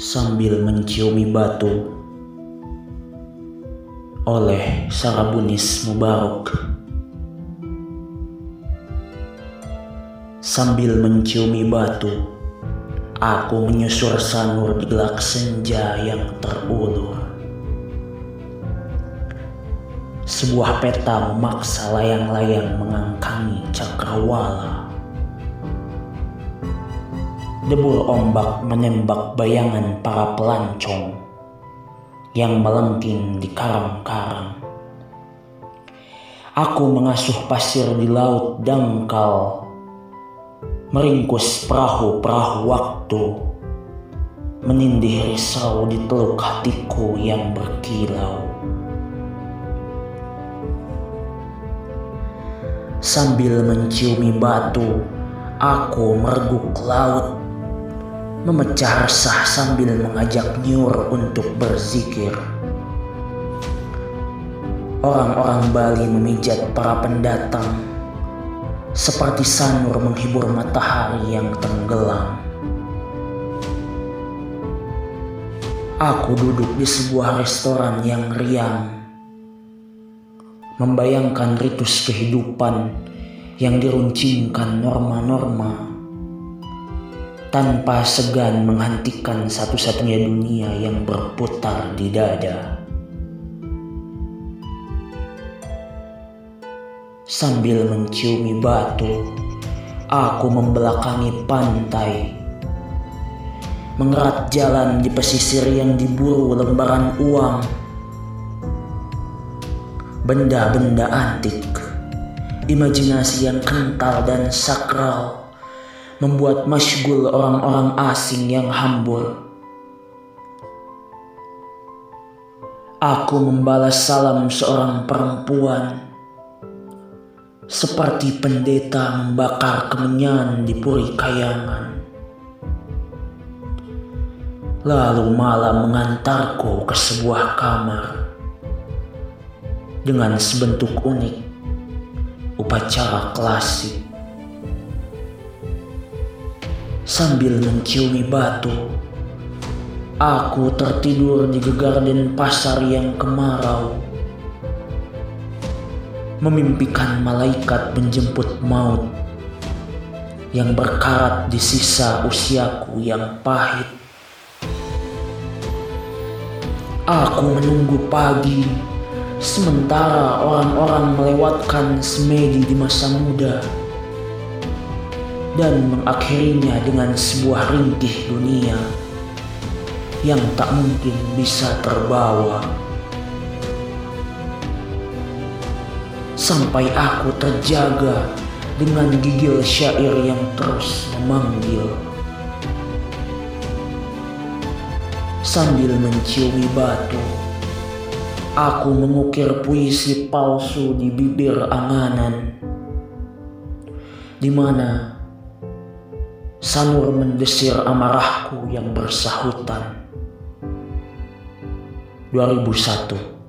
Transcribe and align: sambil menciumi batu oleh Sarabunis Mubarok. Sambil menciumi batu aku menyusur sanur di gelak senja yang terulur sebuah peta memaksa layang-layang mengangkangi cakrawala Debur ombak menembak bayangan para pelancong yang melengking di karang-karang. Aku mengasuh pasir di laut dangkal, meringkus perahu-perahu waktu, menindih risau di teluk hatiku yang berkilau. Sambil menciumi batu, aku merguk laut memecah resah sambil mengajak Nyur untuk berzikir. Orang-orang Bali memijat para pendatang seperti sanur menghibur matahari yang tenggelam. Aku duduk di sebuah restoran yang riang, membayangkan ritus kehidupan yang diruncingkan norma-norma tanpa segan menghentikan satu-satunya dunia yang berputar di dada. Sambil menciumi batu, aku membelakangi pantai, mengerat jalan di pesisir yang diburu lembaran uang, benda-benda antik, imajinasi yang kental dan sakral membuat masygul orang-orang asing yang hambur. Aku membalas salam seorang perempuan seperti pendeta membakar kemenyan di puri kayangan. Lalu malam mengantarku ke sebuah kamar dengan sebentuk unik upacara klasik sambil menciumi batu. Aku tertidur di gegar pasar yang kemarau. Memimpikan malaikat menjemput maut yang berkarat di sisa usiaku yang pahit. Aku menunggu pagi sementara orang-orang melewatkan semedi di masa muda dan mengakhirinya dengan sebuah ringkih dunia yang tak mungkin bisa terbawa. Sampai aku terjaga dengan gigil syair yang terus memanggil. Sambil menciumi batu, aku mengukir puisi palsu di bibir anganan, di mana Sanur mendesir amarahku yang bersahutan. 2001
sambil 0.00 0.64
menciumi 0.64 1.28
batu 1.28 1.92
oleh 4.24 4.88
Sarabunis 4.88 5.84
Mubarok. 5.84 6.56
Sambil 10.40 10.96
menciumi 10.96 11.68
batu 11.68 12.08
aku 13.20 13.68
menyusur 13.68 14.16
sanur 14.16 14.80
di 14.80 14.88
gelak 14.88 15.20
senja 15.20 16.00
yang 16.00 16.32
terulur 16.40 17.20
sebuah 20.24 20.80
peta 20.80 21.28
memaksa 21.36 21.92
layang-layang 21.92 22.80
mengangkangi 22.80 23.60
cakrawala 23.76 24.89
Debur 27.70 28.02
ombak 28.10 28.66
menembak 28.66 29.38
bayangan 29.38 30.02
para 30.02 30.34
pelancong 30.34 31.14
yang 32.34 32.58
melengking 32.66 33.38
di 33.38 33.46
karang-karang. 33.54 34.58
Aku 36.58 36.90
mengasuh 36.90 37.46
pasir 37.46 37.86
di 37.94 38.10
laut 38.10 38.66
dangkal, 38.66 39.62
meringkus 40.90 41.70
perahu-perahu 41.70 42.66
waktu, 42.66 43.38
menindih 44.66 45.30
risau 45.30 45.86
di 45.86 46.02
teluk 46.10 46.42
hatiku 46.42 47.14
yang 47.22 47.54
berkilau. 47.54 48.50
Sambil 52.98 53.62
menciumi 53.62 54.34
batu, 54.42 55.06
aku 55.62 56.18
merguk 56.18 56.74
laut 56.82 57.38
memecah 58.40 59.04
resah 59.04 59.44
sambil 59.44 59.92
mengajak 60.00 60.64
Nyur 60.64 61.12
untuk 61.12 61.44
berzikir. 61.60 62.32
Orang-orang 65.04 65.64
Bali 65.72 66.04
memijat 66.08 66.72
para 66.72 67.04
pendatang 67.04 67.84
seperti 68.96 69.44
sanur 69.44 69.96
menghibur 70.00 70.48
matahari 70.48 71.36
yang 71.36 71.52
tenggelam. 71.60 72.40
Aku 76.00 76.32
duduk 76.32 76.80
di 76.80 76.88
sebuah 76.88 77.44
restoran 77.44 78.00
yang 78.08 78.32
riang, 78.32 78.88
membayangkan 80.80 81.60
ritus 81.60 82.08
kehidupan 82.08 82.88
yang 83.60 83.76
diruncingkan 83.76 84.80
norma-norma 84.80 85.89
tanpa 87.50 88.06
segan 88.06 88.62
menghentikan 88.62 89.50
satu-satunya 89.50 90.22
dunia 90.22 90.70
yang 90.78 91.02
berputar 91.02 91.98
di 91.98 92.06
dada. 92.06 92.78
Sambil 97.26 97.90
menciumi 97.90 98.62
batu, 98.62 99.34
aku 100.06 100.46
membelakangi 100.46 101.42
pantai, 101.50 102.30
mengerat 103.98 104.46
jalan 104.54 105.02
di 105.02 105.10
pesisir 105.10 105.66
yang 105.74 105.98
diburu 105.98 106.54
lembaran 106.54 107.18
uang, 107.18 107.66
benda-benda 110.22 111.10
antik, 111.10 111.66
imajinasi 112.70 113.50
yang 113.50 113.58
kental 113.58 114.22
dan 114.22 114.54
sakral 114.54 115.39
membuat 116.20 116.68
masygul 116.68 117.32
orang-orang 117.32 117.96
asing 118.12 118.44
yang 118.52 118.68
hambur. 118.68 119.40
Aku 123.00 123.40
membalas 123.40 124.04
salam 124.04 124.52
seorang 124.52 125.08
perempuan 125.08 126.04
seperti 127.64 128.36
pendeta 128.36 129.24
membakar 129.24 129.88
kemenyan 129.88 130.68
di 130.68 130.76
puri 130.76 131.16
kayangan. 131.16 131.96
Lalu 134.84 135.24
malam 135.32 135.88
mengantarku 135.88 136.84
ke 136.84 136.92
sebuah 136.92 137.56
kamar 137.56 138.04
dengan 140.04 140.36
sebentuk 140.36 140.92
unik 141.00 141.36
upacara 142.60 143.32
klasik 143.32 143.99
sambil 147.10 147.58
menciumi 147.58 148.22
batu. 148.22 148.70
Aku 150.22 150.70
tertidur 150.78 151.50
di 151.50 151.58
gegar 151.58 151.98
pasar 152.38 152.86
yang 152.86 153.18
kemarau. 153.18 153.98
Memimpikan 156.38 157.18
malaikat 157.26 157.98
menjemput 157.98 158.62
maut 158.62 159.10
yang 160.54 160.70
berkarat 160.78 161.50
di 161.50 161.58
sisa 161.58 162.22
usiaku 162.30 163.02
yang 163.02 163.42
pahit. 163.42 163.90
Aku 167.10 167.58
menunggu 167.58 168.06
pagi 168.06 168.62
sementara 169.42 170.46
orang-orang 170.46 171.18
melewatkan 171.18 171.98
semedi 171.98 172.62
di 172.62 172.76
masa 172.78 173.10
muda 173.10 173.79
dan 175.58 175.90
mengakhirinya 175.90 176.78
dengan 176.86 177.10
sebuah 177.16 177.74
ringkih 177.74 178.30
dunia 178.30 178.78
yang 180.22 180.40
tak 180.54 180.68
mungkin 180.76 181.16
bisa 181.34 181.80
terbawa. 181.80 182.60
Sampai 186.36 186.92
aku 186.92 187.32
terjaga 187.40 188.28
dengan 188.80 189.12
gigil 189.20 189.60
syair 189.60 190.12
yang 190.24 190.40
terus 190.56 191.08
memanggil. 191.16 191.88
Sambil 195.40 195.96
menciumi 195.98 196.68
batu, 196.76 197.20
aku 198.54 198.92
mengukir 198.92 199.64
puisi 199.64 200.30
palsu 200.30 200.94
di 200.94 201.10
bibir 201.10 201.64
anganan, 201.68 202.54
di 204.40 204.48
mana 204.52 205.19
Sanur 206.60 207.08
mendesir 207.08 207.72
amarahku 207.72 208.68
yang 208.68 208.92
bersahutan. 208.92 209.96
2001 212.36 213.39